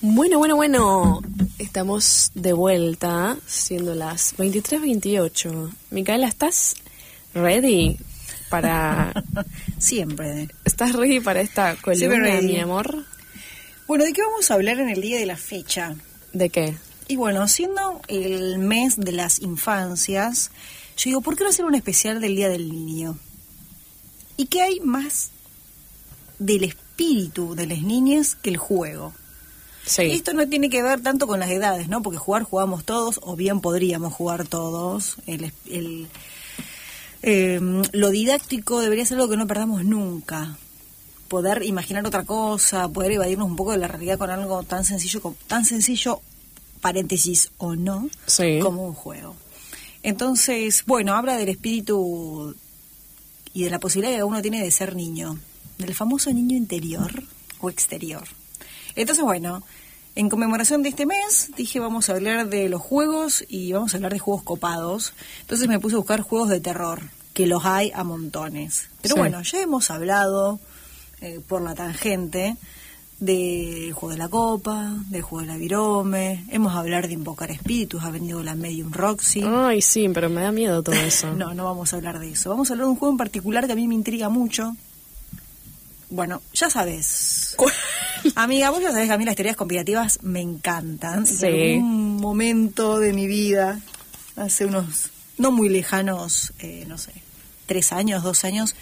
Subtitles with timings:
[0.00, 1.20] Bueno, bueno, bueno.
[1.58, 5.72] Estamos de vuelta, siendo las 23.28.
[5.90, 6.76] Micaela, ¿estás
[7.34, 7.96] ready
[8.48, 9.12] para...
[9.78, 10.50] Siempre.
[10.64, 13.06] ¿Estás ready para esta columna, mi amor?
[13.88, 15.96] Bueno, ¿de qué vamos a hablar en el día de la fecha?
[16.32, 16.76] ¿De qué?
[17.08, 20.52] Y bueno, siendo el mes de las infancias,
[20.96, 23.18] yo digo, ¿por qué no hacer un especial del Día del Niño?
[24.36, 25.30] ¿Y qué hay más
[26.38, 29.12] del espíritu de las niñas que el juego?
[29.88, 30.02] Sí.
[30.02, 32.02] Esto no tiene que ver tanto con las edades, ¿no?
[32.02, 35.16] Porque jugar jugamos todos, o bien podríamos jugar todos.
[35.26, 36.06] El, el,
[37.22, 37.58] eh,
[37.92, 40.56] lo didáctico debería ser algo que no perdamos nunca.
[41.28, 45.34] Poder imaginar otra cosa, poder evadirnos un poco de la realidad con algo tan sencillo,
[45.46, 46.20] tan sencillo,
[46.80, 48.58] paréntesis o no, Sí.
[48.62, 49.34] como un juego.
[50.02, 52.54] Entonces, bueno, habla del espíritu
[53.52, 55.38] y de la posibilidad que uno tiene de ser niño,
[55.78, 57.24] del famoso niño interior
[57.60, 58.24] o exterior.
[58.96, 59.62] Entonces, bueno,
[60.14, 63.96] en conmemoración de este mes, dije vamos a hablar de los juegos y vamos a
[63.98, 65.12] hablar de juegos copados.
[65.42, 67.02] Entonces me puse a buscar juegos de terror,
[67.34, 68.88] que los hay a montones.
[69.00, 69.20] Pero Sí.
[69.20, 70.58] bueno, ya hemos hablado
[71.20, 72.56] eh, por la tangente
[73.20, 77.50] del juego de la copa, del juego de la virome, hemos a hablar de invocar
[77.50, 79.42] espíritus, ha venido la medium Roxy.
[79.44, 81.32] Ay, sí, pero me da miedo todo eso.
[81.34, 82.50] No, no vamos a hablar de eso.
[82.50, 84.76] Vamos a hablar de un juego en particular que a mí me intriga mucho.
[86.10, 87.56] Bueno, ya sabes.
[88.34, 91.26] Amiga, vos ya sabés que a mí las teorías conspirativas me encantan.
[91.26, 91.46] Sí.
[91.46, 93.80] En algún momento de mi vida,
[94.36, 97.12] hace unos no muy lejanos, eh, no sé,
[97.66, 98.74] tres años, dos años,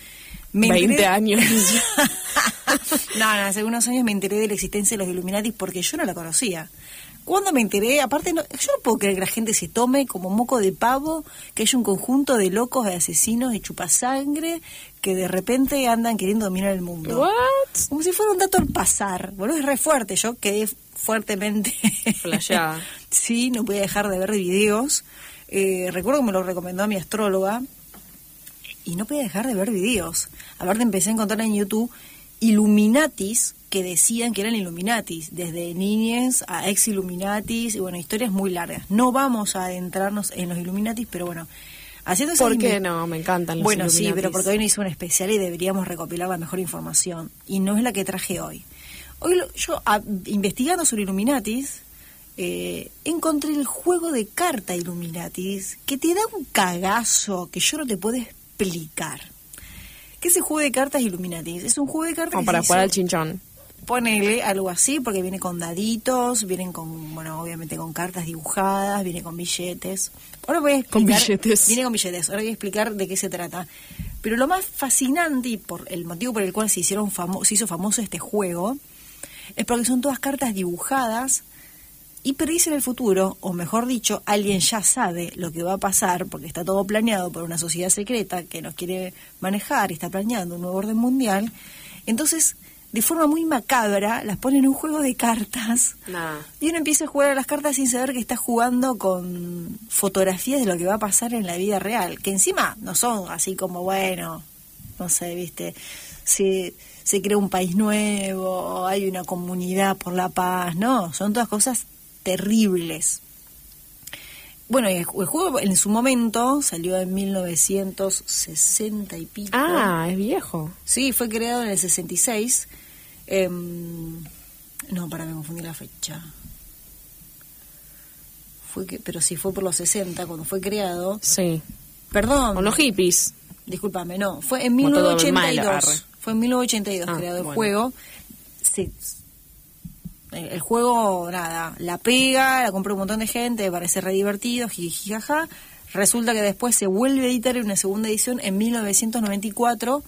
[0.58, 1.40] me 20 enteré- años.
[3.18, 5.96] no, no, hace unos años me enteré de la existencia de los Illuminati porque yo
[5.96, 6.68] no la conocía.
[7.24, 10.30] Cuando me enteré, aparte, no, yo no puedo creer que la gente se tome como
[10.30, 14.62] moco de pavo, que haya un conjunto de locos, de asesinos, de chupasangre,
[15.00, 17.18] que de repente andan queriendo dominar el mundo.
[17.22, 17.88] What?
[17.88, 19.32] Como si fuera un dato al pasar.
[19.32, 20.14] Bueno, es re fuerte.
[20.14, 21.75] Yo quedé fuertemente.
[22.22, 22.81] Flasheada.
[23.10, 25.02] sí, no podía dejar de ver videos.
[25.48, 27.60] Eh, recuerdo que me lo recomendó mi astróloga.
[28.86, 30.28] Y no podía dejar de ver videos.
[30.58, 31.91] Aparte empecé a encontrar en YouTube
[32.41, 38.50] Illuminatis que decían que eran Illuminatis, desde niñes a ex Illuminatis, y bueno, historias muy
[38.50, 38.88] largas.
[38.91, 41.48] No vamos a adentrarnos en los Illuminatis, pero bueno,
[42.04, 43.06] haciendo ¿Por qué no?
[43.08, 46.28] Me encantan los bueno, sí, pero porque hoy no hice un especial y deberíamos recopilar
[46.28, 47.30] la mejor información.
[47.48, 48.62] Y no es la que traje hoy.
[49.19, 51.80] Hoy lo- yo, a- investigando sobre Illuminatis,
[52.36, 57.86] eh, encontré el juego de carta Illuminatis que te da un cagazo que yo no
[57.86, 58.35] te puedo explicar.
[60.21, 61.62] ¿Qué es el juego de cartas Illuminatis?
[61.65, 63.41] Es un juego de cartas Como que para se jugar al chinchón.
[63.84, 69.22] Ponele algo así, porque viene con daditos, vienen con, bueno, obviamente con cartas dibujadas, viene
[69.22, 70.11] con billetes.
[70.49, 70.93] Ahora voy a explicar.
[70.93, 71.67] Con billetes.
[71.69, 72.28] Viene con billetes.
[72.31, 73.69] Ahora voy a explicar de qué se trata.
[74.22, 77.55] Pero lo más fascinante y por el motivo por el cual se hicieron famo- se
[77.55, 78.77] hizo famoso este juego
[79.55, 81.44] es porque son todas cartas dibujadas
[82.26, 86.26] y predicen el futuro, o mejor dicho, alguien ya sabe lo que va a pasar
[86.26, 90.56] porque está todo planeado por una sociedad secreta que nos quiere manejar y está planeando
[90.56, 91.53] un nuevo orden mundial.
[92.04, 92.56] Entonces,
[92.91, 95.94] de forma muy macabra, las ponen en un juego de cartas
[96.60, 100.58] y uno empieza a jugar a las cartas sin saber que está jugando con fotografías
[100.58, 103.54] de lo que va a pasar en la vida real, que encima no son así
[103.54, 104.43] como, bueno,
[104.98, 105.76] no sé, viste,
[106.25, 111.48] se, se crea un país nuevo, hay una comunidad por la paz, no, son todas
[111.48, 111.87] cosas
[112.26, 113.20] terribles.
[114.69, 119.50] Bueno, el, ju- el juego en su momento salió en 1960 y pico.
[119.53, 120.72] Ah, es viejo.
[120.84, 122.66] Sí, fue creado en el 66.
[123.28, 124.25] Em,
[124.91, 126.20] no, para me confundí la fecha.
[128.72, 131.20] Fue que, pero sí fue por los 60 cuando fue creado.
[131.22, 131.62] Sí.
[132.10, 132.56] Perdón.
[132.56, 133.34] Con los hippies.
[133.66, 134.43] Discúlpame, no.
[134.43, 135.32] Fue en Como todo 1982.
[135.64, 136.00] malo, arre.
[136.20, 137.54] fue en 1982 Ah, creado el bueno.
[137.54, 137.93] juego.
[138.62, 138.91] Se-
[140.36, 145.10] el, juego, nada, la pega, la compró un montón de gente, parece re divertido, jiji,
[145.10, 145.48] jaja.
[145.92, 150.02] Resulta que después se vuelve a editar en una segunda edición en 1994.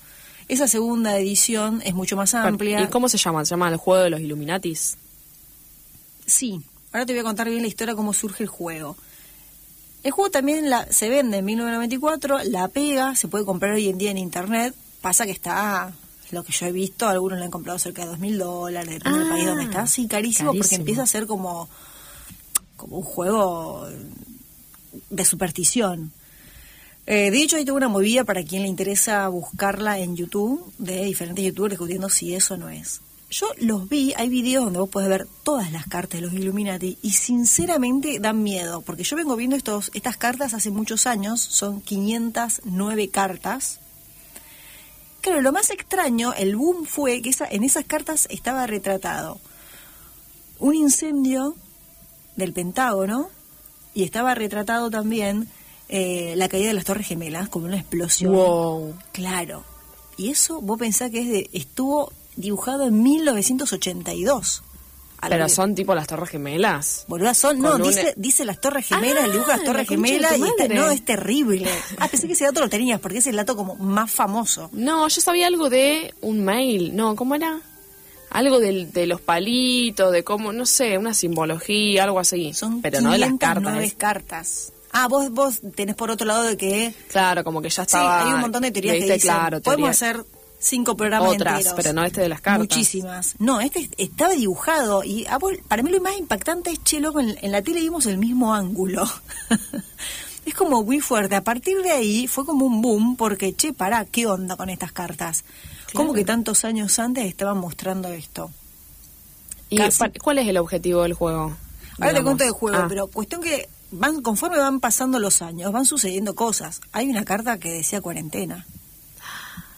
[0.48, 2.82] Esa segunda edición es mucho más amplia.
[2.82, 3.44] ¿Y cómo se llama?
[3.44, 4.96] ¿Se llama el juego de los Illuminatis?
[6.26, 6.60] Sí,
[6.92, 8.96] ahora te voy a contar bien la historia, cómo surge el juego.
[10.02, 13.98] El juego también la, se vende en 1994, la pega, se puede comprar hoy en
[13.98, 14.74] día en internet.
[15.00, 15.92] Pasa que está,
[16.30, 19.18] lo que yo he visto, algunos lo han comprado cerca de dos mil dólares, depende
[19.18, 19.86] del Ah, país donde está.
[19.86, 21.68] Sí, carísimo, porque empieza a ser como,
[22.76, 23.88] como un juego
[25.10, 26.12] de superstición.
[27.06, 31.04] Eh, de hecho, hay toda una movida para quien le interesa buscarla en YouTube, de
[31.04, 33.00] diferentes youtubers discutiendo si eso no es.
[33.30, 36.96] Yo los vi, hay videos donde vos podés ver todas las cartas de los Illuminati
[37.02, 41.80] y sinceramente dan miedo, porque yo vengo viendo estos, estas cartas hace muchos años, son
[41.82, 43.80] 509 cartas.
[45.20, 49.40] Claro, lo más extraño, el boom fue que esa, en esas cartas estaba retratado
[50.58, 51.54] un incendio
[52.36, 53.30] del Pentágono
[53.94, 55.48] y estaba retratado también
[55.88, 58.32] eh, la caída de las Torres Gemelas como una explosión.
[58.32, 58.94] Wow.
[59.12, 59.64] Claro.
[60.16, 64.62] Y eso vos pensás que es de, estuvo dibujado en 1982.
[65.20, 67.04] Pero son tipo las torres gemelas.
[67.08, 69.66] Boluda, son, no, Con un- dice, dice las Torres Gemelas, el dibujo de las Ah,
[69.66, 71.70] Torres la de Gemelas, y está- no, es terrible.
[71.98, 74.70] Ah, pensé que ese dato lo tenías, porque es el dato como más famoso.
[74.72, 76.94] No, yo sabía algo de un mail.
[76.94, 77.60] No, ¿cómo era?
[78.30, 82.52] Algo del, de los palitos, de cómo, no sé, una simbología, algo así.
[82.52, 83.92] Son pero no de las 509 cartas.
[83.92, 83.96] ¿eh?
[83.98, 84.72] cartas.
[84.92, 88.22] Ah, vos, vos tenés por otro lado de que Claro, como que ya Sí, estaba.
[88.26, 91.76] hay un montón de teorías que dicen, claro, podemos teoría- hacer cinco programas Otras, enteros.
[91.76, 92.60] pero no este de las cartas.
[92.60, 93.34] Muchísimas.
[93.38, 95.26] No, este estaba dibujado y
[95.68, 98.54] para mí lo más impactante es, che, loco, en, en la tele vimos el mismo
[98.54, 99.08] ángulo.
[100.46, 101.34] es como muy fuerte.
[101.36, 104.92] A partir de ahí fue como un boom porque, che, pará, ¿qué onda con estas
[104.92, 105.44] cartas?
[105.92, 106.14] ¿Cómo Claro.
[106.14, 108.50] que tantos años antes estaban mostrando esto?
[109.70, 110.04] ¿Y Casi.
[110.22, 111.56] cuál es el objetivo del juego?
[112.00, 115.72] Ahora te cuento del juego, Ah, pero cuestión que van conforme van pasando los años,
[115.72, 116.80] van sucediendo cosas.
[116.92, 118.66] Hay una carta que decía cuarentena.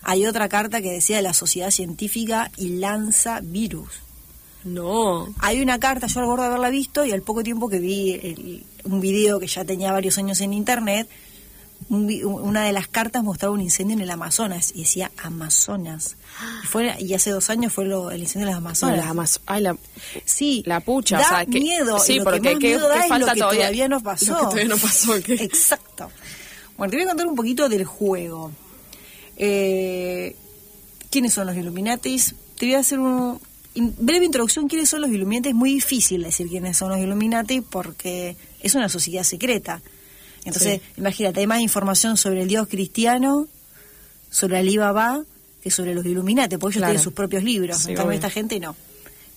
[0.03, 3.89] Hay otra carta que decía de la sociedad científica y lanza virus.
[4.65, 5.29] No.
[5.39, 9.01] Hay una carta, yo recuerdo haberla visto y al poco tiempo que vi el- un
[9.01, 11.09] video que ya tenía varios años en internet,
[11.89, 16.17] un una de las cartas mostraba un incendio en el Amazonas y decía Amazonas.
[16.63, 19.15] Y, fue, y hace dos años fue lo- el incendio de las No, Amazonas.
[19.17, 19.77] las Ay, la,
[20.27, 21.99] Sí, La pucha, da o sea, que- miedo.
[21.99, 23.61] sí, lo porque que más ¿qué- miedo qué da es falta lo que todavía?
[23.61, 24.27] todavía no pasó.
[24.33, 25.17] Lo que todavía no pasó.
[25.17, 26.11] Exacto.
[26.77, 28.53] Bueno, te voy a contar un poquito del juego.
[29.37, 30.37] Eh,
[31.11, 32.35] ¿Quiénes son los Illuminatis?
[32.59, 33.37] Te voy a hacer una
[33.75, 34.69] breve introducción.
[34.69, 35.49] ¿Quiénes son los Illuminati?
[35.51, 39.81] Es muy difícil decir quiénes son los Illuminati porque es una sociedad secreta.
[40.45, 43.47] Entonces, imagínate, hay más información sobre el Dios cristiano,
[44.31, 45.23] sobre Alibaba,
[45.63, 46.93] que sobre los Illuminati, porque ellos Claro.
[46.93, 47.79] tienen sus propios libros.
[47.79, 48.15] Sí, en cambio, obvio.
[48.17, 48.75] esta gente no.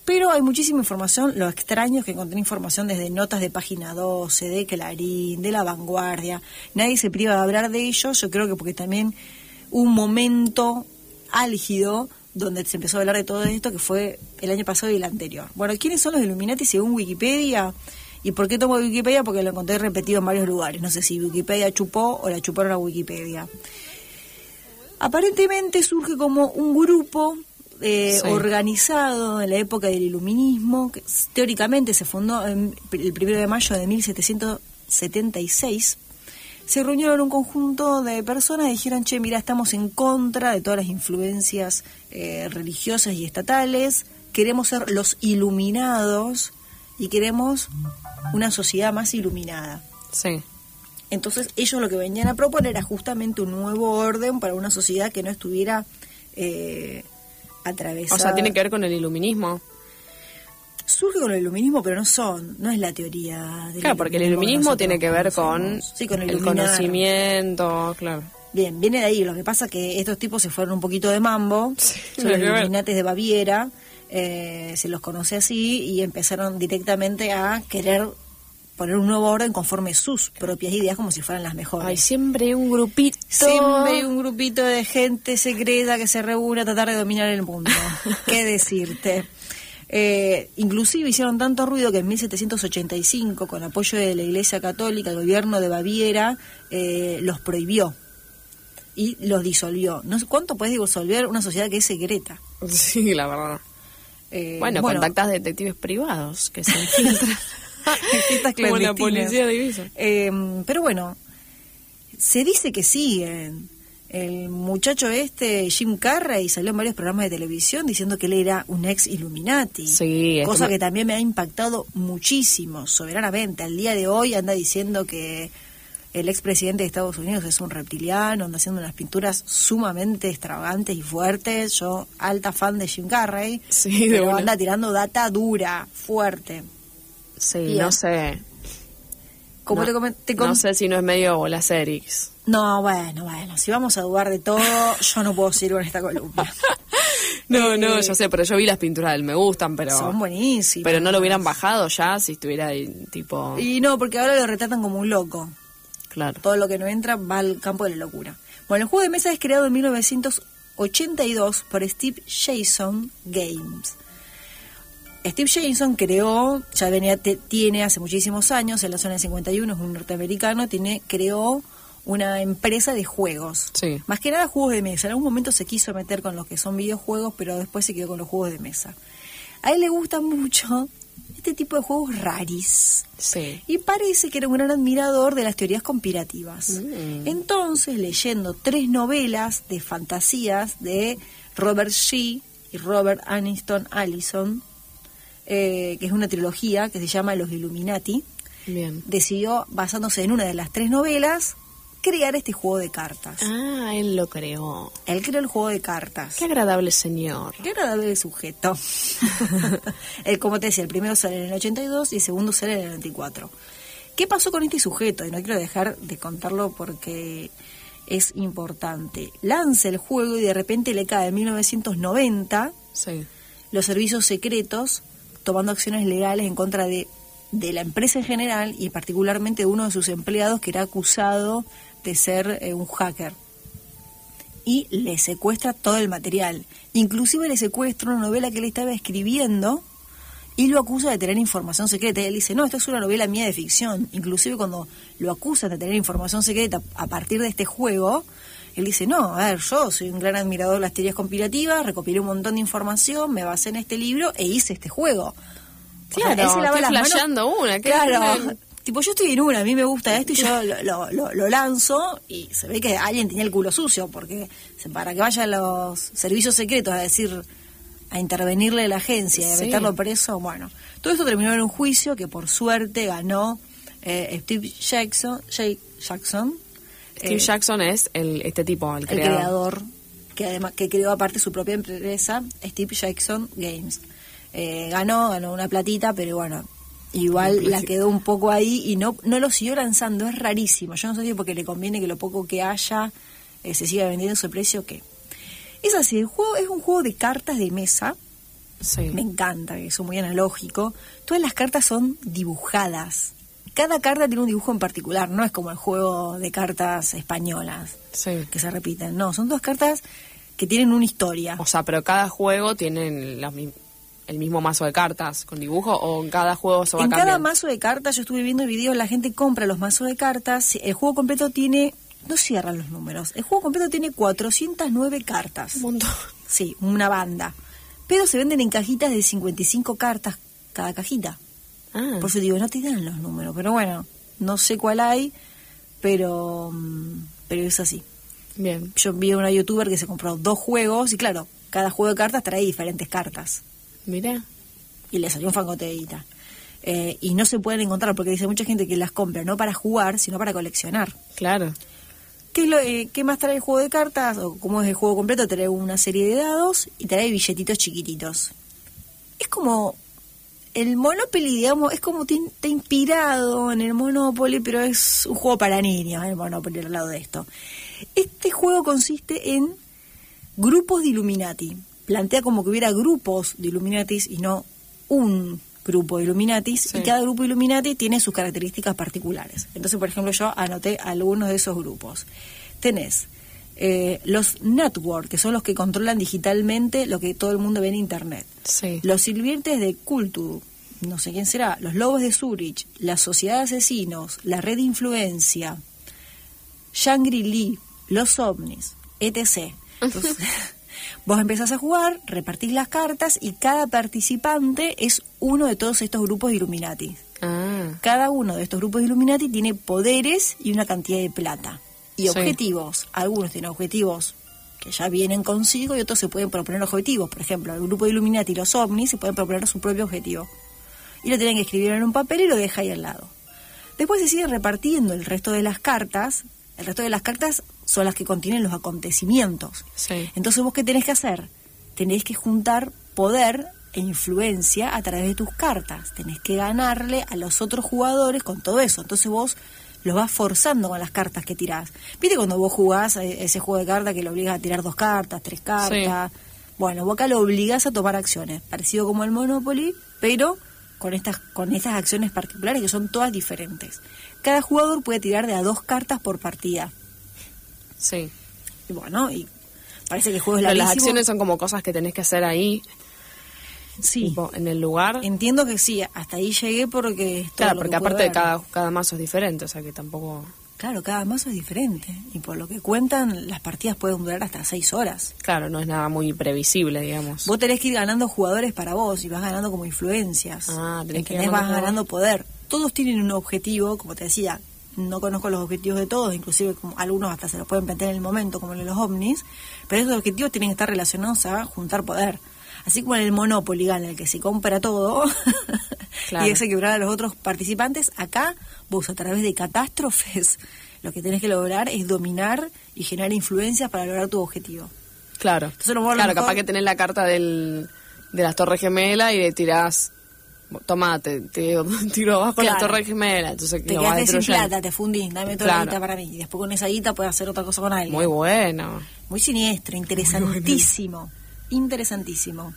[0.06, 4.48] Pero hay muchísima información, lo extraño es que encontré información desde notas de página 12,
[4.48, 6.40] de Clarín, de La Vanguardia.
[6.74, 9.14] Nadie se priva de hablar de ellos, yo creo que porque también
[9.74, 10.86] un momento
[11.32, 14.96] álgido donde se empezó a hablar de todo esto, que fue el año pasado y
[14.96, 15.48] el anterior.
[15.56, 17.74] Bueno, ¿quiénes son los Illuminati según Wikipedia?
[18.22, 19.24] ¿Y por qué tomo Wikipedia?
[19.24, 20.80] Porque lo encontré repetido en varios lugares.
[20.80, 23.48] No sé si Wikipedia chupó o la chuparon a Wikipedia.
[25.00, 27.36] Aparentemente surge como un grupo
[27.80, 28.28] eh, Sí.
[28.30, 33.74] organizado en la época del iluminismo, que teóricamente se fundó en- el primero de mayo
[33.76, 35.98] de 1776.
[36.66, 40.78] Se reunieron un conjunto de personas y dijeron, che, mira, estamos en contra de todas
[40.78, 46.52] las influencias eh, religiosas y estatales, queremos ser los iluminados
[46.98, 47.68] y queremos
[48.32, 49.82] una sociedad más iluminada.
[50.12, 50.42] Sí.
[51.10, 55.12] Entonces ellos lo que venían a proponer era justamente un nuevo orden para una sociedad
[55.12, 55.84] que no estuviera
[56.34, 57.04] eh,
[57.64, 58.16] atravesada.
[58.16, 59.60] O sea, tiene que ver con el iluminismo.
[60.94, 63.68] Surge con el iluminismo, pero no son, no es la teoría.
[63.72, 65.82] del Claro, porque el iluminismo nosotros tiene que ver con.
[65.82, 68.22] Sí, con el, conocimiento, claro.
[68.52, 69.24] Bien, viene de ahí.
[69.24, 71.74] Lo que pasa que estos tipos se fueron un poquito de mambo.
[71.76, 72.38] Sí, son los.
[72.38, 73.70] Illuminates de Baviera.
[74.08, 78.06] eh, se los conoce así y empezaron directamente a querer
[78.76, 81.86] poner un nuevo orden conforme sus propias ideas como si fueran las mejores.
[81.86, 83.18] Hay siempre un grupito.
[83.28, 87.70] Siempre un grupito de gente secreta que se reúne a tratar de dominar el mundo.
[88.26, 89.24] ¿Qué decirte?
[89.88, 95.16] Eh, inclusive hicieron tanto ruido que en 1785, con apoyo de la Iglesia Católica, el
[95.16, 96.38] gobierno de Baviera
[96.70, 97.94] eh, los prohibió
[98.96, 100.00] y los disolvió.
[100.04, 102.40] No sé cuánto puedes disolver una sociedad que es secreta.
[102.68, 103.60] Sí, la verdad.
[104.30, 107.36] Eh, bueno, contactas detectives privados que se infiltran.
[108.56, 109.90] Como la policía de Ibiza.
[109.94, 110.30] Eh,
[110.66, 111.16] pero bueno,
[112.18, 113.68] se dice que siguen.
[114.14, 118.64] El muchacho este, Jim Carrey, salió en varios programas de televisión diciendo que él era
[118.68, 119.88] un ex Illuminati.
[119.88, 123.64] Sí, es Cosa que también me ha impactado muchísimo, soberanamente.
[123.64, 125.50] Al día de hoy anda diciendo que
[126.12, 131.02] el expresidente de Estados Unidos es un reptiliano, anda haciendo unas pinturas sumamente extravagantes y
[131.02, 131.72] fuertes.
[131.80, 134.38] Yo, alta fan de Jim Carrey, Sí, pero una.
[134.38, 136.62] anda tirando data dura, fuerte.
[137.36, 137.78] Sí, Bien.
[137.78, 138.38] no sé.
[139.64, 142.33] Como no, te te no sé si no es medio bola Erix.
[142.46, 144.58] No, bueno, bueno, si vamos a dudar de todo,
[145.00, 146.52] yo no puedo seguir con esta columna.
[147.48, 149.90] No, no, Eh, yo sé, pero yo vi las pinturas de él, me gustan, pero...
[149.96, 150.84] Son buenísimas.
[150.84, 153.58] Pero no lo hubieran bajado ya si estuviera ahí, tipo...
[153.58, 155.50] Y no, porque ahora lo retratan como un loco.
[156.08, 156.40] Claro.
[156.40, 158.34] Todo lo que no entra va al campo de la locura.
[158.66, 163.96] Bueno, el juego de mesa es creado en 1982 por Steve Jason Games.
[165.26, 169.72] Steve Jason creó, ya venía, te- tiene hace muchísimos años, en la zona del 51,
[169.74, 171.62] es un norteamericano, tiene, creó
[172.04, 173.70] una empresa de juegos.
[173.72, 174.02] Sí.
[174.06, 175.06] Más que nada juegos de mesa.
[175.06, 178.08] En algún momento se quiso meter con los que son videojuegos, pero después se quedó
[178.08, 178.94] con los juegos de mesa.
[179.62, 180.88] A él le gusta mucho,
[181.36, 183.04] este tipo de juegos raris.
[183.18, 183.62] Sí.
[183.66, 186.70] Y parece que era un gran admirador de las teorías conspirativas.
[186.70, 187.26] Mm.
[187.26, 191.18] Entonces, leyendo tres novelas de fantasías de
[191.56, 192.42] Robert Shee
[192.72, 194.62] y Robert Aniston Allison,
[195.46, 198.24] eh, que es una trilogía que se llama Los Illuminati,
[198.66, 199.02] Bien.
[199.06, 201.56] decidió, basándose en una de las tres novelas,
[202.04, 203.40] crear este juego de cartas.
[203.42, 204.92] Ah, él lo creó.
[205.06, 206.36] Él creó el juego de cartas.
[206.36, 207.54] Qué agradable señor.
[207.62, 208.76] Qué agradable sujeto.
[210.24, 212.80] el, como te decía, el primero sale en el 82 y el segundo sale en
[212.80, 213.50] el 94.
[214.16, 215.24] ¿Qué pasó con este sujeto?
[215.24, 217.50] Y no quiero dejar de contarlo porque
[218.06, 219.32] es importante.
[219.40, 223.26] Lanza el juego y de repente le cae en 1990 Sí.
[223.72, 225.02] los servicios secretos
[225.42, 227.08] tomando acciones legales en contra de,
[227.50, 231.64] de la empresa en general y particularmente de uno de sus empleados que era acusado
[232.04, 233.32] de ser eh, un hacker.
[234.64, 236.64] Y le secuestra todo el material.
[236.94, 239.82] Inclusive le secuestra una novela que él estaba escribiendo
[240.56, 242.20] y lo acusa de tener información secreta.
[242.20, 244.08] Y él dice, no, esto es una novela mía de ficción.
[244.12, 244.86] Inclusive cuando
[245.18, 248.24] lo acusan de tener información secreta a partir de este juego,
[248.74, 252.20] él dice, no, a ver, yo soy un gran admirador de las teorías conspirativas, recopilé
[252.20, 255.26] un montón de información, me basé en este libro e hice este juego.
[255.26, 257.10] O sea, Claro, él se lava estoy las manos-
[257.58, 260.62] una, ¿qué- Claro, tipo yo estoy en una, a mí me gusta esto y yo
[260.62, 264.48] lo, lo- lo- lo lanzo y se ve que alguien tenía el culo sucio, porque
[264.92, 267.42] para que vayan los servicios secretos a decir,
[268.10, 269.64] a intervenirle a la agencia y a Sí.
[269.66, 270.70] meterlo preso, bueno.
[271.00, 273.58] Todo esto terminó en un juicio que por suerte ganó
[274.02, 276.54] eh, Steve Jackson, Jake Jackson
[277.16, 279.38] Steve eh, Jackson es el, este tipo, el el creador.
[279.38, 279.82] creador,
[280.34, 284.00] que además que creó aparte su propia empresa, Steve Jackson Games.
[284.52, 286.64] Eh, ganó, ganó una platita, pero bueno,
[287.14, 290.94] igual la quedó un poco ahí y no, no lo siguió lanzando, es rarísimo.
[290.96, 293.12] Yo no sé si porque le conviene que lo poco que haya
[293.62, 295.02] eh, se siga vendiendo a ese precio o qué.
[295.82, 298.16] Es así, el juego es un juego de cartas de mesa,
[298.80, 299.02] Sí.
[299.14, 300.92] me encanta, que es muy analógico.
[301.24, 303.32] Todas las cartas son dibujadas.
[303.72, 307.96] Cada carta tiene un dibujo en particular, no es como el juego de cartas españolas
[308.12, 308.46] Sí.
[308.50, 309.16] que se repiten.
[309.16, 310.02] No, son dos cartas
[310.56, 311.56] que tienen una historia.
[311.58, 313.72] O sea, pero cada juego tiene las mi-
[314.26, 317.38] el mismo mazo de cartas con dibujo o en cada juego se va En cada
[317.38, 320.76] mazo de cartas, yo estuve viendo videos, la gente compra los mazos de cartas.
[320.82, 321.94] El juego completo tiene,
[322.28, 325.76] no cierran los números, el juego completo tiene 409 cartas.
[325.76, 326.10] Un montón.
[326.48, 327.54] Sí, una banda.
[328.06, 330.38] Pero se venden en cajitas de 55 cartas
[330.72, 331.38] cada cajita.
[331.94, 333.54] Ah, Por eso digo, no te dan los números.
[333.56, 334.04] Pero bueno,
[334.40, 335.32] no sé cuál hay,
[336.00, 338.02] pero, mm, pero es así.
[338.56, 338.92] bien.
[338.96, 342.16] Yo vi a una youtuber que se compró dos juegos y claro, cada juego de
[342.16, 343.62] cartas trae diferentes cartas.
[344.06, 344.42] Mira.
[345.10, 346.24] y le salió un fangote de guita.
[346.82, 349.72] Eh, y no se pueden encontrar porque dice mucha gente que las compra no para
[349.72, 351.14] jugar, sino para coleccionar.
[351.34, 351.72] Claro.
[352.52, 354.36] ¿Qué, es lo, eh, ¿Qué más trae el juego de cartas?
[354.38, 358.50] O cómo es el juego completo, trae una serie de dados y trae billetitos chiquititos.
[359.38, 359.96] Es como
[360.74, 365.56] el Monopoly, digamos, es como te- está inspirado en el Monopoly, pero es un juego
[365.58, 367.46] para niños, el Monopoly al lado de esto.
[368.14, 369.74] Este juego consiste en
[370.56, 371.76] grupos de Illuminati.
[372.06, 374.64] Plantea como que hubiera grupos de Illuminatis y no
[375.08, 376.82] un grupo de Illuminatis.
[376.82, 376.98] Sí.
[376.98, 379.68] Y cada grupo de Illuminati tiene sus características particulares.
[379.74, 382.26] Entonces, por ejemplo, yo anoté algunos de esos grupos.
[382.80, 383.28] Tenés
[383.76, 387.88] eh, los network, que son los que controlan digitalmente lo que todo el mundo ve
[387.88, 388.46] en Internet.
[388.64, 389.00] Sí.
[389.02, 390.62] Los sirvientes de Cultu,
[391.00, 394.82] no sé quién será, los lobos de Zurich, la sociedad de asesinos, la red de
[394.82, 395.78] influencia,
[396.92, 399.74] Shangri-Li, los ovnis, etc.
[400.00, 400.36] Entonces,
[401.26, 406.22] vos empezás a jugar, repartís las cartas y cada participante es uno de todos estos
[406.22, 407.16] grupos de Illuminati.
[407.42, 411.80] Ah, Cada uno de estos grupos de Illuminati tiene poderes y una cantidad de plata.
[412.16, 412.28] Y Sí.
[412.28, 413.08] objetivos.
[413.12, 414.34] Algunos tienen objetivos
[414.80, 417.28] que ya vienen consigo y otros se pueden proponer objetivos.
[417.28, 420.48] Por ejemplo, el grupo de Illuminati y los ovnis se pueden proponer su propio objetivo.
[421.22, 423.28] Y lo tienen que escribir en un papel y lo deja ahí al lado.
[423.98, 426.44] Después se sigue repartiendo el resto de las cartas.
[426.76, 429.84] El resto de las cartas son las que contienen los acontecimientos.
[429.94, 430.30] sí.
[430.34, 431.48] Entonces vos qué tenés que hacer?
[431.94, 436.12] Tenés que juntar poder e influencia a través de tus cartas.
[436.14, 439.02] Tenés que ganarle a los otros jugadores con todo eso.
[439.02, 439.56] Entonces vos
[440.02, 441.92] lo vas forzando con las cartas que tirás.
[442.20, 444.96] ¿Viste cuando vos jugás a ese juego de cartas que lo obligas a tirar dos
[444.96, 446.32] cartas, tres cartas?
[446.76, 450.58] Bueno, vos acá lo obligás a tomar acciones, parecido como el Monopoly, pero
[450.98, 454.00] con estas, con estas acciones particulares que son todas diferentes.
[454.42, 456.90] Cada jugador puede tirar de a dos cartas por partida.
[458.04, 458.28] Sí.
[458.88, 459.48] Y bueno, y
[460.08, 461.04] parece que el juego es Pero las larguísimo.
[461.06, 462.82] acciones son como cosas que tenés que hacer ahí,
[464.00, 465.20] Sí, tipo, en el lugar.
[465.22, 467.40] entiendo que sí, hasta ahí llegué porque...
[467.42, 469.82] es todo Claro, lo porque que aparte de cada, cada mazo es diferente, o sea
[469.82, 470.44] que tampoco...
[470.76, 472.08] Claro, cada mazo es diferente.
[472.34, 475.34] Y por lo que cuentan, las partidas pueden durar hasta seis horas.
[475.40, 477.46] Claro, no es nada muy previsible, digamos.
[477.46, 480.66] Vos tenés que ir ganando jugadores para vos y vas ganando como influencias.
[480.70, 482.44] Ah, tenés que ir Vas ganando poder.
[482.66, 484.60] Todos tienen un objetivo, como te decía,
[484.96, 488.16] no conozco los objetivos de todos, inclusive como algunos hasta se los pueden plantear en
[488.16, 489.44] el momento, como los ovnis,
[489.88, 492.38] pero esos objetivos tienen que estar relacionados a juntar poder.
[492.86, 495.24] Así como en el Monopoly gana el que se compra todo
[496.28, 496.46] Claro.
[496.46, 498.54] y hace quebrar a los otros participantes, acá
[498.90, 500.58] vos a través de catástrofes
[501.02, 504.88] lo que tenés que lograr es dominar y generar influencias para lograr tu objetivo.
[505.38, 505.66] Claro.
[505.66, 507.88] Entonces, a lo mejor- claro, a lo mejor- capaz que tenés la carta del,
[508.32, 510.12] de las Torres Gemelas y le tirás.
[510.86, 511.76] Toma, te, te
[512.12, 512.86] tiro abajo las Claro.
[512.88, 513.52] Torres Gemelas.
[513.52, 516.30] Entonces, Te lo vas quedaste sin plata, te fundís, dame toda la guita para mí.
[516.34, 518.12] Y después con esa guita puedes hacer otra cosa con alguien.
[518.12, 519.00] Muy bueno.
[519.28, 521.30] Muy siniestro, interesantísimo.
[521.70, 522.74] Interesantísimo.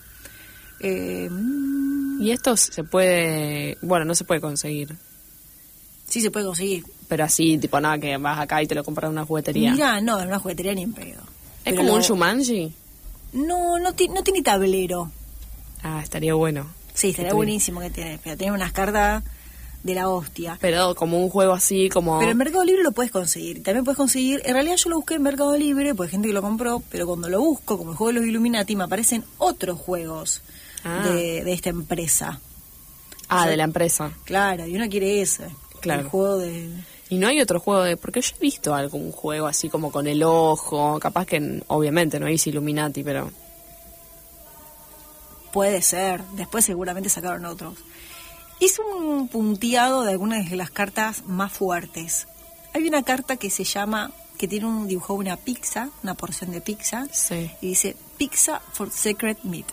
[0.79, 3.77] Eh, mm, Y esto se puede.
[3.81, 4.95] Bueno, no se puede conseguir.
[6.07, 6.83] sí se puede conseguir.
[7.07, 9.71] Pero así, tipo, nada, que vas acá y te lo compras en una juguetería.
[9.71, 11.21] Mira, no, en una juguetería ni en pedo.
[11.63, 12.73] es Pero como un Shumanji.
[13.33, 15.09] No, no, ti- no tiene tablero.
[15.83, 16.67] Ah, estaría bueno.
[16.97, 18.19] Sí, estaría buenísimo que tiene.
[18.23, 19.23] Pero tiene unas cartas
[19.83, 20.57] de la hostia.
[20.59, 22.17] Pero como un juego así, como.
[22.19, 23.61] Pero en Mercado Libre lo puedes conseguir.
[23.63, 24.41] También puedes conseguir.
[24.45, 27.29] En realidad yo lo busqué en Mercado Libre, hay gente que lo compró, pero cuando
[27.29, 30.41] lo busco, como el juego de los Illuminati, me aparecen otros juegos
[30.83, 31.03] Ah.
[31.07, 32.39] de, de esta empresa.
[33.29, 34.11] ah, de la empresa.
[34.25, 35.47] Claro, y uno quiere ese.
[35.81, 36.01] Claro.
[36.01, 36.69] El juego de.
[37.09, 37.95] Y no hay otro juego de.
[37.97, 40.99] Porque yo he visto algún juego así como con el ojo.
[40.99, 43.31] Capaz que, obviamente, no es Illuminati, pero.
[45.51, 46.23] Puede ser.
[46.33, 47.75] Después seguramente sacaron otros.
[48.59, 52.27] Hice un punteado de algunas de las cartas más fuertes.
[52.73, 54.11] Hay una carta que se llama.
[54.37, 57.07] que tiene un dibujo de una pizza, una porción de pizza.
[57.11, 57.49] Sí.
[57.59, 59.65] Y dice Pizza for Secret Meat.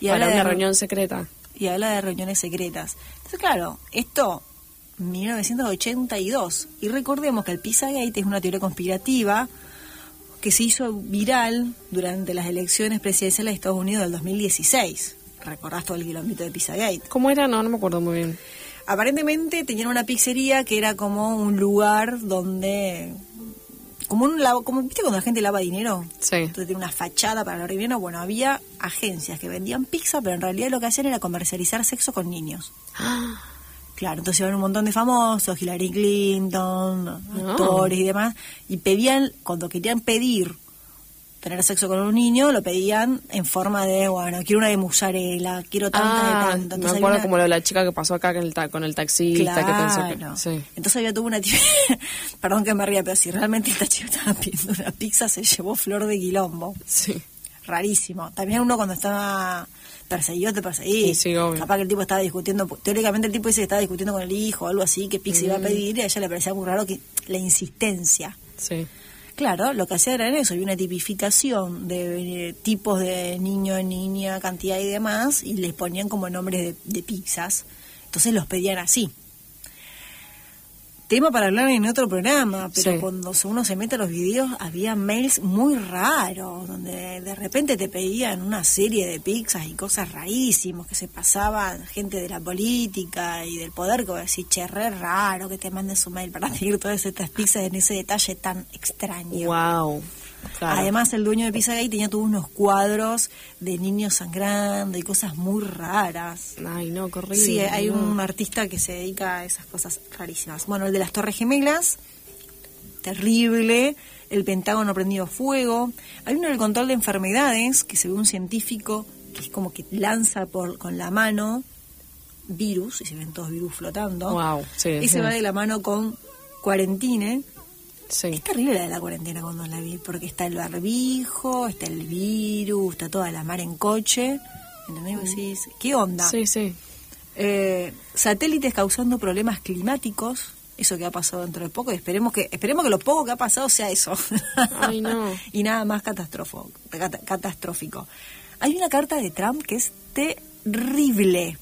[0.00, 1.28] Y Para habla una de- reunión secreta.
[1.54, 2.96] y habla de reuniones secretas.
[3.16, 4.42] Entonces, claro, esto
[4.98, 9.48] 1982 y recordemos que el Pizzagate es una teoría conspirativa
[10.44, 15.16] que se hizo viral durante las elecciones presidenciales de Estados Unidos del 2016.
[15.42, 17.00] Recordás todo el kilómetro de Pizzagate.
[17.08, 17.48] ¿Cómo era?
[17.48, 18.38] No, no me acuerdo muy bien.
[18.86, 23.14] Aparentemente tenían una pizzería que era como un lugar donde
[24.06, 26.36] como un lavo, como viste cuando la gente lava dinero, Sí.
[26.36, 30.42] entonces tiene una fachada para lavar dinero, bueno, había agencias que vendían pizza, pero en
[30.42, 32.70] realidad lo que hacían era comercializar sexo con niños.
[33.94, 37.08] Claro, entonces iban un montón de famosos, Hillary Clinton,
[37.48, 38.34] actores y demás,
[38.68, 40.56] y pedían, cuando querían pedir
[41.40, 45.62] tener sexo con un niño, lo pedían en forma de, bueno, quiero una de mozzarella,
[45.68, 46.68] quiero tanta Ah, de tanto.
[46.68, 48.54] me Entonces había acuerdo una- como lo de la chica que pasó acá con el,
[48.54, 50.38] ta- con el taxista, que pensó que...
[50.38, 50.64] Sí.
[50.74, 51.58] Entonces había tuvo una tía,
[52.40, 55.76] perdón que me ría, pero si realmente esta chica estaba pidiendo una pizza, se llevó
[55.76, 56.74] flor de quilombo.
[56.86, 57.14] Sí.
[57.66, 58.30] Rarísimo.
[58.32, 59.68] También uno cuando estaba
[60.08, 61.18] perseguido te perseguís.
[61.18, 61.58] Sí, sí, obvio.
[61.60, 64.32] Capaz que el tipo estaba discutiendo, teóricamente el tipo dice que estaba discutiendo con el
[64.32, 65.44] hijo o algo así, que pizza Mm.
[65.46, 68.36] iba a pedir, y a ella le parecía muy raro que la insistencia.
[68.56, 68.86] Sí.
[69.36, 74.38] Claro, lo que hacía era eso, había una tipificación de eh, tipos de niño, niña,
[74.40, 77.64] cantidad y demás, y les ponían como nombres de, de pizzas.
[78.06, 79.10] Entonces los pedían así.
[81.06, 82.98] Tema para hablar en otro programa, pero Sí.
[82.98, 87.88] cuando uno se mete a los videos había mails muy raros, donde de repente te
[87.90, 93.44] pedían una serie de pizzas y cosas rarísimas que se pasaban, gente de la política
[93.44, 96.78] y del poder, que decís, che, re raro que te manden su mail para pedir
[96.78, 99.46] todas estas pizzas en ese detalle tan extraño.
[99.46, 100.02] Wow.
[100.58, 100.80] Claro.
[100.80, 103.30] Además, el dueño de Pizzagate tenía todos unos cuadros
[103.60, 106.56] de niños sangrando y cosas muy raras.
[106.66, 107.36] Ay, no, horrible.
[107.36, 107.94] Sí, hay no.
[107.94, 110.66] un artista que se dedica a esas cosas rarísimas.
[110.66, 111.98] Bueno, el de las Torres Gemelas,
[113.02, 113.96] terrible.
[114.30, 115.92] El Pentágono prendido fuego.
[116.24, 119.84] Hay uno del control de enfermedades, que se ve un científico que es como que
[119.90, 121.62] lanza por con la mano
[122.46, 124.30] virus, y se ven todos virus flotando.
[124.30, 125.08] Wow, sí, y sí.
[125.08, 126.16] se va de la mano con
[126.62, 127.42] cuarentine.
[128.08, 128.28] Sí.
[128.28, 132.02] Es terrible la de la cuarentena cuando la vi, porque está el barbijo, está el
[132.06, 134.38] virus, está toda la mar en coche.
[134.88, 135.20] ¿Entendés?
[135.30, 136.28] Decís, ¿Qué onda?
[136.28, 136.74] Sí, sí.
[137.36, 142.48] Eh, satélites causando problemas climáticos, eso que ha pasado dentro de poco, y esperemos que,
[142.52, 144.12] esperemos que lo poco que ha pasado sea eso.
[144.80, 145.32] Ay, no.
[145.52, 148.06] y nada más catástrofo- cata- catastrófico.
[148.60, 151.58] Hay una carta de Trump que es terrible.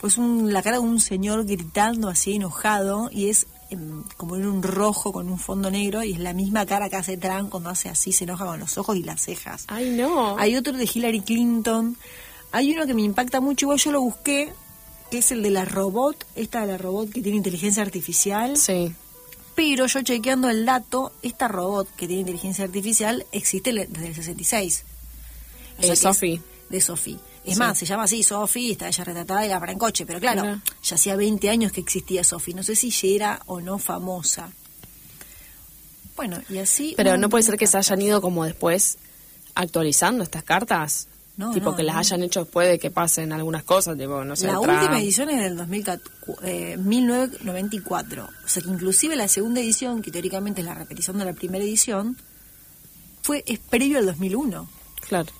[0.00, 4.46] Pues un, la cara de un señor gritando así enojado y es em, como en
[4.46, 7.70] un rojo con un fondo negro y es la misma cara que hace Trump cuando
[7.70, 9.64] hace así, se enoja con los ojos y las cejas.
[9.68, 10.38] Ay, no.
[10.38, 11.96] Hay otro de Hillary Clinton.
[12.52, 14.52] Hay uno que me impacta mucho, igual yo lo busqué,
[15.10, 18.56] que es el de la robot, esta de la robot que tiene inteligencia artificial.
[18.56, 18.92] Sí.
[19.54, 24.84] Pero yo chequeando el dato, esta robot que tiene inteligencia artificial existe desde el 66.
[25.78, 26.42] O sea Eh, que es Sophie.
[26.68, 27.18] De Sophie.
[27.46, 27.58] Es Sí.
[27.60, 30.60] más, se llama así, Sofi, está ella retratada y la para en coche, pero claro,
[30.82, 34.50] ya hacía 20 años que existía Sofi, no sé si ya era o no famosa.
[36.16, 36.94] Bueno, y así...
[36.96, 38.98] Pero no puede ser de que se hayan ido como después
[39.54, 41.08] actualizando estas cartas.
[41.36, 44.34] No, tipo no, que las hayan hecho después de que pasen algunas cosas, tipo, no
[44.36, 44.70] sé, La Trump.
[44.70, 46.12] última edición es del 2004,
[46.44, 48.24] eh, 1994.
[48.24, 51.62] O sea que inclusive la segunda edición, que teóricamente es la repetición de la primera
[51.62, 52.16] edición,
[53.22, 54.66] fue es previo al 2001.
[55.06, 55.30] Claro.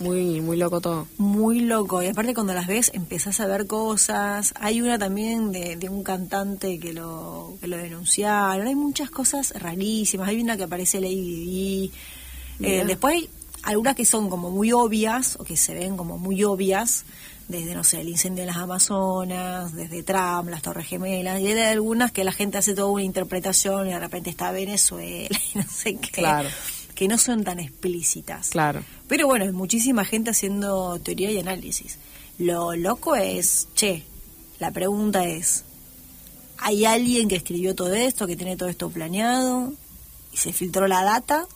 [0.00, 1.06] Muy, muy loco todo.
[1.18, 2.02] Muy loco.
[2.02, 4.54] Y aparte cuando las ves empezás a ver cosas.
[4.58, 8.66] Hay una también de, de un cantante que lo, que lo denunciaron.
[8.66, 10.28] Hay muchas cosas rarísimas.
[10.28, 11.92] Hay una que aparece Lady Di.
[12.60, 13.30] Eh, después hay
[13.62, 17.04] algunas que son como muy obvias o que se ven como muy obvias.
[17.48, 21.40] Desde, no sé, el incendio en las Amazonas, desde Trump, las Torres Gemelas.
[21.40, 25.28] Y hay algunas que la gente hace toda una interpretación y de repente está Venezuela
[25.54, 26.10] y no sé qué.
[26.10, 26.48] Claro.
[26.94, 28.48] Que no son tan explícitas.
[28.50, 28.82] Claro.
[29.10, 31.98] Pero bueno, hay muchísima gente haciendo teoría y análisis.
[32.38, 34.04] Lo loco es, che,
[34.60, 35.64] la pregunta es,
[36.58, 39.72] ¿hay alguien que escribió todo esto, que tiene todo esto planeado
[40.32, 41.48] y se filtró la data?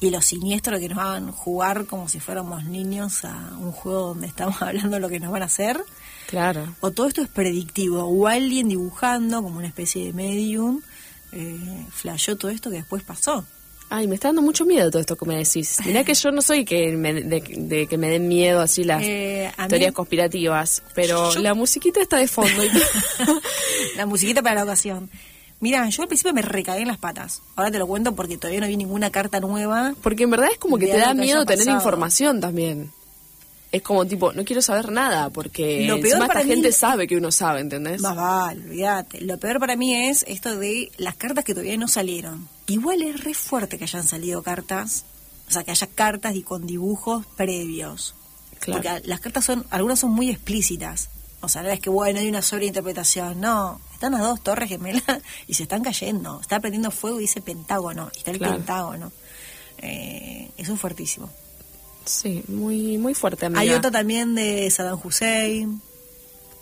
[0.00, 4.08] Y lo siniestro que nos van a jugar como si fuéramos niños a un juego
[4.08, 5.80] donde estamos hablando de lo que nos van a hacer.
[6.26, 6.74] Claro.
[6.80, 10.82] O todo esto es predictivo, o alguien dibujando como una especie de medium,
[11.30, 13.44] eh, flasheó todo esto que después pasó.
[13.90, 15.78] Ay, me está dando mucho miedo todo esto que me decís.
[15.86, 19.02] Mirá que yo no soy que me, de, de que me den miedo así las
[19.02, 22.64] Eh, mí- teorías conspirativas, pero Yo- la musiquita está de fondo.
[22.64, 22.68] y-
[23.96, 25.08] la musiquita para la ocasión.
[25.60, 27.42] Mira, yo al principio me recagué en las patas.
[27.56, 29.94] Ahora te lo cuento porque todavía no vi ninguna carta nueva.
[30.02, 32.92] Porque en verdad es como que te da que miedo tener información también.
[33.70, 37.16] Es como tipo, no quiero saber nada, porque Lo peor para mí- gente sabe que
[37.16, 38.00] uno sabe, ¿entendés?
[38.00, 39.20] Más vale, olvídate.
[39.20, 42.48] Lo peor para mí es esto de las cartas que todavía no salieron.
[42.66, 45.04] Igual es re fuerte que hayan salido cartas,
[45.48, 48.14] o sea, que haya cartas y con dibujos previos.
[48.58, 48.82] Claro.
[48.82, 51.10] Porque las cartas son, algunas son muy explícitas.
[51.40, 53.38] O sea, no es que, bueno, hay una sobreinterpretación.
[53.40, 55.04] No, están las dos torres gemelas
[55.46, 56.40] y se están cayendo.
[56.40, 58.10] Está prendiendo fuego y dice pentágono.
[58.14, 58.54] Y está el Claro.
[58.54, 59.12] pentágono.
[59.78, 61.30] Eh, eso es fuertísimo.
[62.08, 63.60] Sí, muy, muy fuerte, amiga.
[63.60, 65.80] Hay otra también de Saddam Hussein,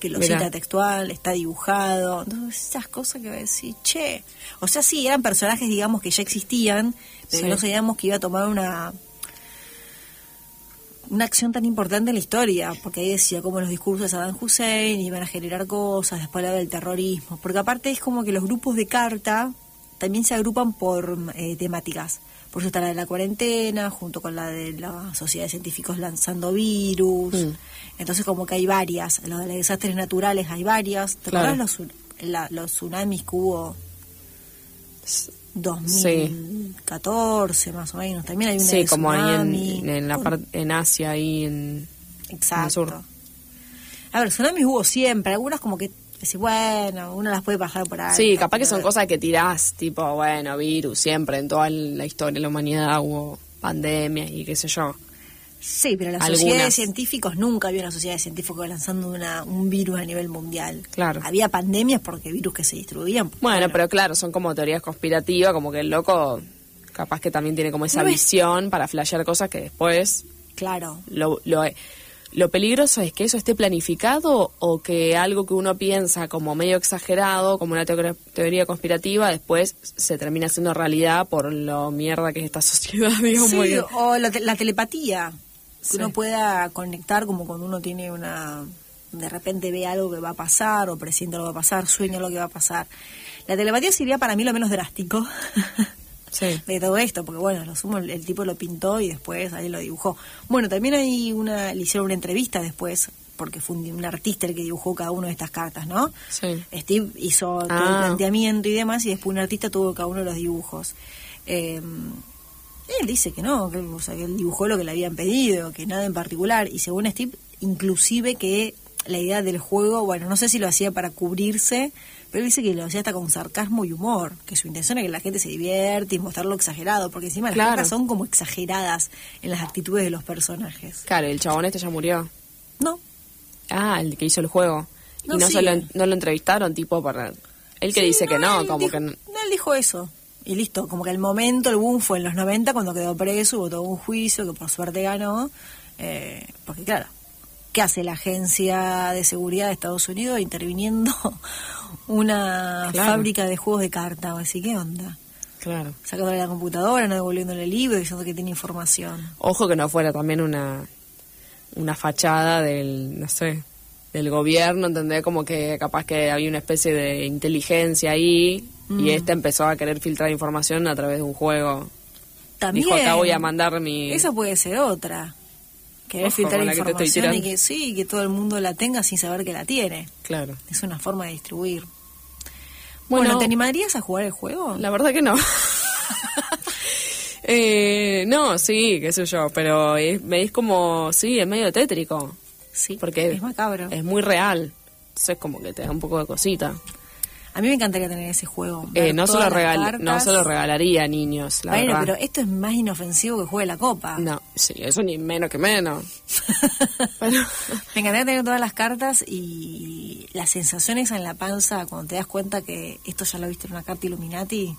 [0.00, 0.38] que lo Mirá.
[0.38, 2.22] cita textual, está dibujado.
[2.24, 4.24] Entonces, esas cosas que va a decir, che.
[4.60, 6.94] O sea, sí, eran personajes, digamos, que ya existían,
[7.30, 7.48] pero Sí.
[7.48, 8.92] no sabíamos que iba a tomar una
[11.08, 14.36] una acción tan importante en la historia, porque ahí decía como los discursos de Saddam
[14.40, 18.42] Hussein iban a generar cosas, después hablaba del terrorismo, porque aparte es como que los
[18.42, 19.52] grupos de carta
[19.98, 22.18] también se agrupan por eh, temáticas.
[22.56, 25.98] Por eso está la de la cuarentena, junto con la de la Sociedad de Científicos
[25.98, 27.34] lanzando virus.
[27.34, 27.50] Mm.
[27.98, 29.20] Entonces como que hay varias.
[29.20, 31.18] De los desastres naturales hay varias.
[31.18, 31.48] ¿Te Claro.
[31.48, 31.88] acuerdas los,
[32.30, 33.76] la- los tsunamis que hubo
[35.04, 38.24] Sí, 2014 más o menos?
[38.24, 39.78] También hay una sí de como ahí tsunami.
[39.80, 41.86] en, en la parte en Asia, ahí en...
[42.30, 42.70] Exacto.
[42.70, 43.02] sur.
[44.12, 45.34] A ver, tsunamis hubo siempre.
[45.34, 48.14] Algunas como que, decís, bueno, uno las puede pasar por ahí.
[48.16, 52.34] Sí, capaz que son cosas que tirás, tipo, bueno, virus, siempre, en toda la historia
[52.34, 54.94] de la humanidad hubo pandemias y qué sé yo.
[55.58, 56.40] Sí, pero las Algunas.
[56.40, 60.28] sociedades de científicos nunca había una sociedad de científicos lanzando una, un virus a nivel
[60.28, 60.82] mundial.
[60.92, 61.20] Claro.
[61.24, 63.30] Había pandemias porque virus que se distribuían.
[63.40, 66.40] Bueno, pero claro, son como teorías conspirativas, como que el loco
[66.92, 70.24] capaz que también tiene como esa No visión para flashear cosas que después
[70.54, 71.00] Claro.
[71.08, 71.62] lo, lo,
[72.36, 76.76] lo peligroso es que eso esté planificado o que algo que uno piensa como medio
[76.76, 82.40] exagerado, como una teoría, teoría conspirativa, después se termina siendo realidad por lo mierda que
[82.40, 83.50] es esta sociedad, digamos.
[83.50, 85.32] Sí, muy- o la, te- la telepatía.
[85.80, 85.96] Que Sí.
[85.96, 88.64] uno pueda conectar como cuando uno tiene una...
[89.12, 91.86] De repente ve algo que va a pasar o presiente lo que va a pasar,
[91.86, 92.86] sueña lo que va a pasar.
[93.46, 95.24] La telepatía sería para mí lo menos drástico
[96.38, 96.60] Sí.
[96.66, 99.68] de todo esto, porque bueno, lo sumo, el, el tipo lo pintó y después ahí
[99.68, 100.16] lo dibujó.
[100.48, 104.54] Bueno, también hay una, le hicieron una entrevista después, porque fue un, un artista el
[104.54, 106.10] que dibujó cada una de estas cartas, ¿no?
[106.30, 106.62] Sí.
[106.74, 108.02] Steve hizo todo el Ah.
[108.06, 110.94] planteamiento y demás, y después un artista tuvo cada uno de los dibujos.
[111.46, 111.80] Eh,
[113.00, 115.72] él dice que no, que, o sea, que él dibujó lo que le habían pedido,
[115.72, 118.74] que nada en particular, y según Steve, inclusive que
[119.06, 121.92] la idea del juego, bueno, no sé si lo hacía para cubrirse,
[122.30, 125.04] pero él dice que lo hacía hasta con sarcasmo y humor, que su intención es
[125.04, 129.10] que la gente se divierte y mostrarlo exagerado, porque encima las cartas son como exageradas
[129.42, 131.02] en las actitudes de los personajes.
[131.06, 132.28] Claro, el chabón este ya murió.
[132.80, 132.98] No,
[133.70, 134.86] Ah, el que hizo el juego.
[135.26, 135.60] No, y no, sí.
[135.60, 137.32] lo, no lo entrevistaron, tipo, para...
[137.80, 139.00] Él que Sí, dice que no, como dijo- que...
[139.00, 140.08] no- no, él dijo eso.
[140.44, 143.58] Y listo, como que el momento, el boom fue en los 90 cuando quedó preso,
[143.58, 145.50] hubo todo un juicio que por suerte ganó.
[145.98, 147.06] eh, porque claro,
[147.72, 151.12] ¿qué hace la agencia de seguridad de Estados Unidos interviniendo
[152.08, 153.12] una Claro.
[153.12, 154.34] fábrica de juegos de carta?
[154.34, 155.16] O así, ¿qué onda?
[155.60, 155.92] Claro.
[156.04, 159.30] Sacándole la computadora, no devolviéndole el libro, diciendo que tiene información.
[159.38, 160.86] Ojo que no fuera también una
[161.74, 163.62] una fachada del, no sé,
[164.12, 165.22] del gobierno, ¿entendés?
[165.22, 169.00] Como que capaz que había una especie de inteligencia ahí Mm.
[169.00, 171.90] y este empezó a querer filtrar información a través de un juego.
[172.58, 172.86] También.
[172.86, 174.12] Dijo, acá voy a mandar mi...
[174.12, 175.34] Esa puede ser otra.
[176.06, 179.18] Filtrar que te estoy información y que sí, que todo el mundo la tenga sin
[179.18, 180.08] saber que la tiene.
[180.22, 180.56] Claro.
[180.70, 181.84] Es una forma de distribuir.
[183.08, 184.76] Bueno, Bueno, ¿te animarías a jugar el juego?
[184.78, 185.36] La verdad que no.
[187.44, 192.36] eh, no, sí, qué sé yo, pero es, es como, sí, es medio tétrico.
[192.72, 193.88] Sí, Porque es macabro.
[193.90, 194.72] Es muy real.
[195.08, 196.74] Entonces como que te da un poco de cosita.
[197.56, 198.86] A mí me encantaría tener ese juego.
[198.92, 202.00] Eh, no, se lo regal, no se lo regalaría a niños, la bueno, verdad.
[202.00, 204.18] pero esto es más inofensivo que juegue la copa.
[204.18, 206.04] No, sí, eso ni menos que menos.
[207.22, 212.26] Me encantaría tener todas las cartas y las sensaciones en la panza cuando te das
[212.26, 214.76] cuenta que esto ya lo viste en una carta Illuminati,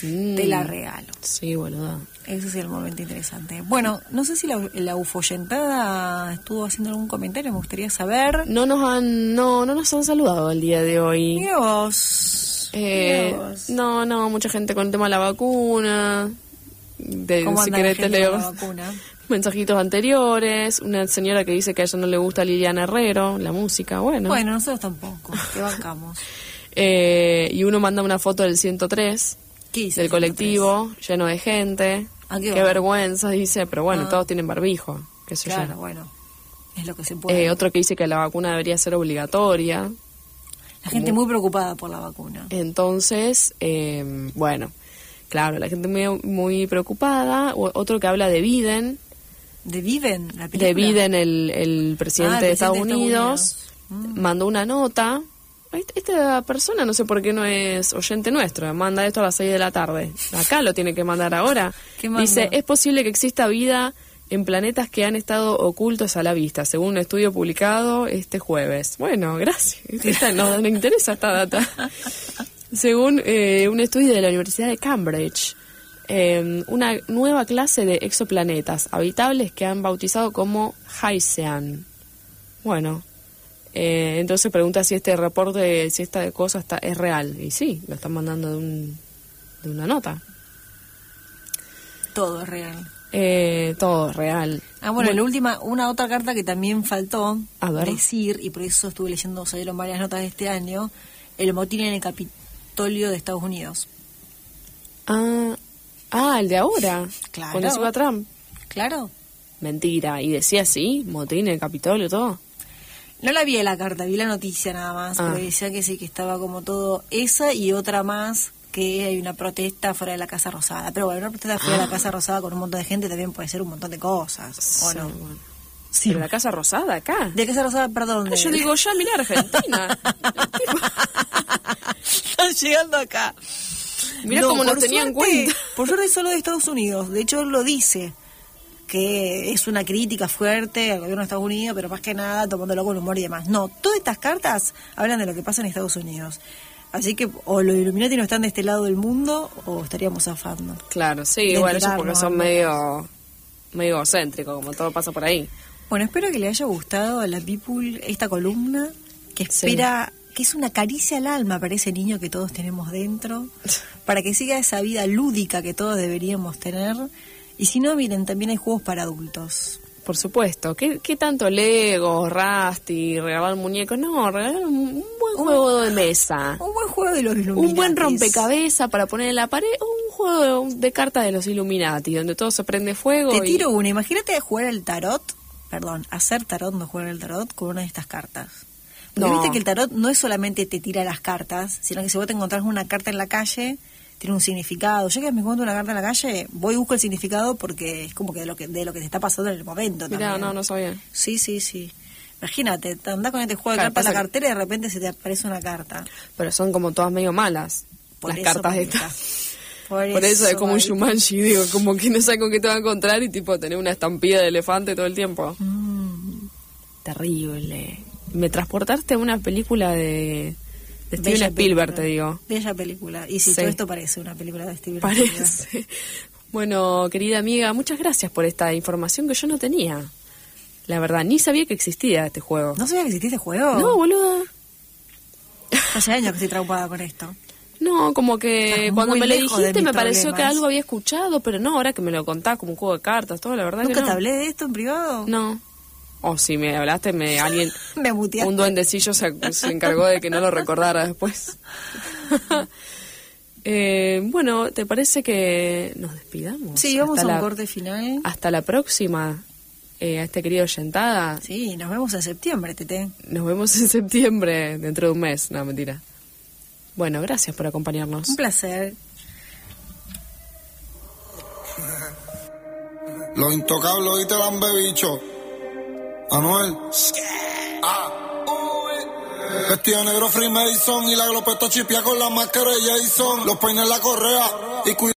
[0.00, 1.06] te la Mm, regalo.
[1.20, 1.98] Sí, boluda.
[2.26, 3.62] Ese es el momento interesante.
[3.62, 8.46] Bueno, no sé si la, la ufoyentada estuvo haciendo algún comentario, me gustaría saber.
[8.46, 11.36] No nos han, no, no nos han saludado el día de hoy.
[11.36, 12.70] Mira vos.
[12.74, 13.70] Eh, mira vos.
[13.70, 16.30] no, no, mucha gente con el tema de la vacuna.
[16.98, 18.92] De, ¿Cómo si querés te leo la vacuna?
[19.28, 20.80] mensajitos anteriores.
[20.80, 24.28] Una señora que dice que a ella no le gusta Liliana Herrero, la música, bueno.
[24.28, 26.18] Bueno, nosotros tampoco, te bancamos.
[26.80, 31.38] Eh, y uno manda una foto del 103, ¿Qué dice del el colectivo, lleno de
[31.38, 32.06] gente.
[32.28, 34.08] Ah, qué vergüenza, dice, pero bueno, Ah.
[34.08, 35.56] todos tienen barbijo, qué sé 103?
[35.66, 35.80] Claro, yo.
[35.80, 36.12] bueno,
[36.76, 37.44] es lo que se puede.
[37.44, 39.90] Eh, otro que dice que la vacuna debería ser obligatoria.
[40.84, 42.46] la gente muy preocupada por la vacuna.
[42.50, 44.70] Entonces, eh, bueno,
[45.28, 47.52] claro, la gente muy, muy preocupada.
[47.54, 48.98] O- Otro que habla de Biden,
[49.64, 49.82] ¿De?
[50.36, 50.66] La película?
[50.68, 53.56] de Biden, el, el presidente, Ah, el de, Estados de Estados Unidos,
[53.90, 54.14] Unidos.
[54.16, 54.20] Mm.
[54.20, 55.20] mandó una nota.
[55.72, 59.34] Est- Esta persona no sé por qué no es oyente nuestro, manda esto a las
[59.34, 60.12] 6 de la tarde.
[60.32, 61.72] Acá lo tiene que mandar ahora.
[62.20, 63.94] Dice, es posible que exista vida
[64.30, 68.96] en planetas que han estado ocultos a la vista, según un estudio publicado este jueves.
[68.98, 69.82] Bueno, gracias.
[70.04, 71.66] Esta- no, no interesa esta data.
[72.70, 75.56] Según eh, un estudio de la Universidad de Cambridge,
[76.06, 81.86] eh, una nueva clase de exoplanetas habitables que han bautizado como Hycean.
[82.64, 83.02] Bueno,
[83.80, 87.40] eh, entonces pregunta si este reporte, si esta cosa está, es real.
[87.40, 88.98] Y sí, lo están mandando de, un,
[89.62, 90.20] de una nota.
[92.12, 92.88] Todo es real.
[93.12, 94.60] Eh, todo es real.
[94.80, 97.88] Ah, bueno, la última, una otra carta que también faltó A ver.
[97.88, 100.90] decir, y por eso estuve leyendo, salieron varias notas de este año,
[101.38, 103.86] el motín en el Capitolio de Estados Unidos.
[105.06, 105.56] Ah,
[106.10, 107.08] ah, el de ahora.
[107.30, 107.52] Claro.
[107.52, 108.26] Cuando se iba Trump.
[108.66, 109.08] Claro.
[109.60, 110.20] Mentira.
[110.20, 112.40] Y decía así, motín en el Capitolio, todo.
[113.20, 115.30] No la vi en la carta, vi la noticia nada más, Ah.
[115.32, 119.34] pero decía que sí, que estaba como todo esa y otra más, que hay una
[119.34, 120.92] protesta fuera de la Casa Rosada.
[120.92, 123.32] Pero bueno, una protesta fuera de la Casa Rosada con un montón de gente también
[123.32, 125.08] puede ser un montón de cosas, ¿o Sí, no?
[125.08, 125.38] bueno.
[125.90, 126.10] Sí.
[126.10, 127.32] Pero la Casa Rosada acá.
[127.34, 128.28] De Casa Rosada, perdón.
[128.30, 129.98] Ah, yo digo, ya mira Argentina.
[132.04, 133.34] Están llegando acá.
[134.24, 135.54] Mirá No, cómo nos por tenían cuenta.
[135.76, 137.08] Por suerte solo de Estados Unidos.
[137.10, 138.12] De hecho, él lo dice,
[138.88, 142.84] que es una crítica fuerte al gobierno de Estados Unidos, pero más que nada tomándolo
[142.84, 143.46] con humor y demás.
[143.48, 146.40] No, todas estas cartas hablan de lo que pasa en Estados Unidos.
[146.90, 150.74] Así que o los Illuminati no están de este lado del mundo o estaríamos zafando.
[150.88, 153.06] Claro, sí, bueno, eso porque son medio,
[153.74, 155.48] medio egocéntricos, como todo pasa por ahí.
[155.90, 158.88] Bueno, espero que le haya gustado a la People esta columna,
[159.34, 159.66] que Sí.
[159.66, 163.48] espera, que es una caricia al alma para ese niño que todos tenemos dentro,
[164.06, 166.96] para que siga esa vida lúdica que todos deberíamos tener.
[167.58, 169.80] Y si no, miren, también hay juegos para adultos.
[170.04, 170.74] Por supuesto.
[170.74, 173.98] ¿Qué, qué tanto Lego, Rusty, regalar muñecos?
[173.98, 176.56] No, regalar un, buen juego de mesa.
[176.60, 177.68] Un buen juego de los Illuminati.
[177.68, 179.66] Un buen rompecabezas para poner en la pared.
[179.80, 183.32] o Un juego de cartas de los Illuminati, donde todo se prende fuego.
[183.32, 183.88] Te y- tiro una.
[183.88, 185.22] Imagínate jugar el tarot,
[185.68, 188.48] perdón, hacer tarot, no jugar el tarot, con una de estas cartas.
[189.14, 189.34] Porque No.
[189.40, 192.26] viste que el tarot no es solamente te tira las cartas, sino que si vos
[192.26, 193.76] te encontrás una carta en la calle,
[194.18, 195.08] tiene un significado.
[195.08, 198.04] Yo que me encuentro una carta en la calle, voy y busco el significado porque
[198.06, 200.08] es como que de lo que, de lo que te está pasando en el momento
[200.08, 200.40] Mirá, también.
[200.40, 200.96] no, no sabía.
[201.12, 201.92] Sí, sí, sí.
[202.40, 204.90] Imagínate, te andás con este juego de Claro, cartas en la cartera y de repente
[204.90, 206.04] se te aparece una carta.
[206.36, 207.84] Pero son como todas medio malas.
[208.20, 208.96] Por las cartas mamita.
[209.06, 209.44] estas.
[209.88, 210.78] Por, Por eso es como un.
[210.80, 213.78] Shumanji, digo, como que no sabes con qué te va a encontrar y tipo tener
[213.78, 215.56] una estampida de elefante todo el tiempo.
[215.58, 216.46] Mm,
[217.04, 217.98] Terrible.
[218.34, 220.54] Me transportaste a una película de,
[221.10, 221.94] de Steven bella Spielberg, película.
[221.94, 222.40] te digo.
[222.48, 223.28] Bella película.
[223.28, 223.56] Y si Sí.
[223.56, 225.32] todo esto parece una película de Steven Spielberg.
[225.34, 225.86] Parece.
[226.50, 230.02] Bueno, querida amiga, muchas gracias por esta información que yo no tenía.
[230.86, 232.74] La verdad, ni sabía que existía este juego.
[232.78, 233.74] ¿No sabía que existía este juego?
[233.78, 234.44] No, boluda.
[235.94, 237.34] Hace años que estoy traumada con esto.
[237.80, 241.58] No, como que Estás cuando me lo dijiste me pareció que algo había escuchado, pero
[241.60, 243.94] no, ahora que me lo contás como un juego de cartas, todo, la verdad ¿Nunca
[243.96, 244.06] que no.
[244.06, 245.26] te hablé de esto en privado?
[245.28, 245.60] No.
[246.20, 248.48] O si me hablaste, me alguien, Me muteaste.
[248.48, 251.58] un duendecillo se, se encargó de que no lo recordara después.
[253.70, 256.80] Eh, bueno, ¿te parece que nos despidamos?
[256.80, 258.20] Sí, vamos Hasta a un la- corte final.
[258.24, 259.42] Hasta la próxima,
[260.00, 261.38] eh, a este querido Yentada.
[261.42, 263.10] Sí, nos vemos en septiembre, Tete.
[263.28, 265.50] Nos vemos en septiembre, dentro de un mes.
[265.50, 266.00] No, mentira.
[266.94, 268.28] Bueno, gracias por acompañarnos.
[268.30, 268.94] Un placer.
[273.36, 275.20] Los intocables hoy te dan bebicho.
[276.30, 276.76] Anuel.
[278.46, 279.06] Uy.
[279.70, 283.46] Vestido negro Free Mason y la glopeta chipia con la máscara de Jason.
[283.46, 285.06] Los peines la correa y cuida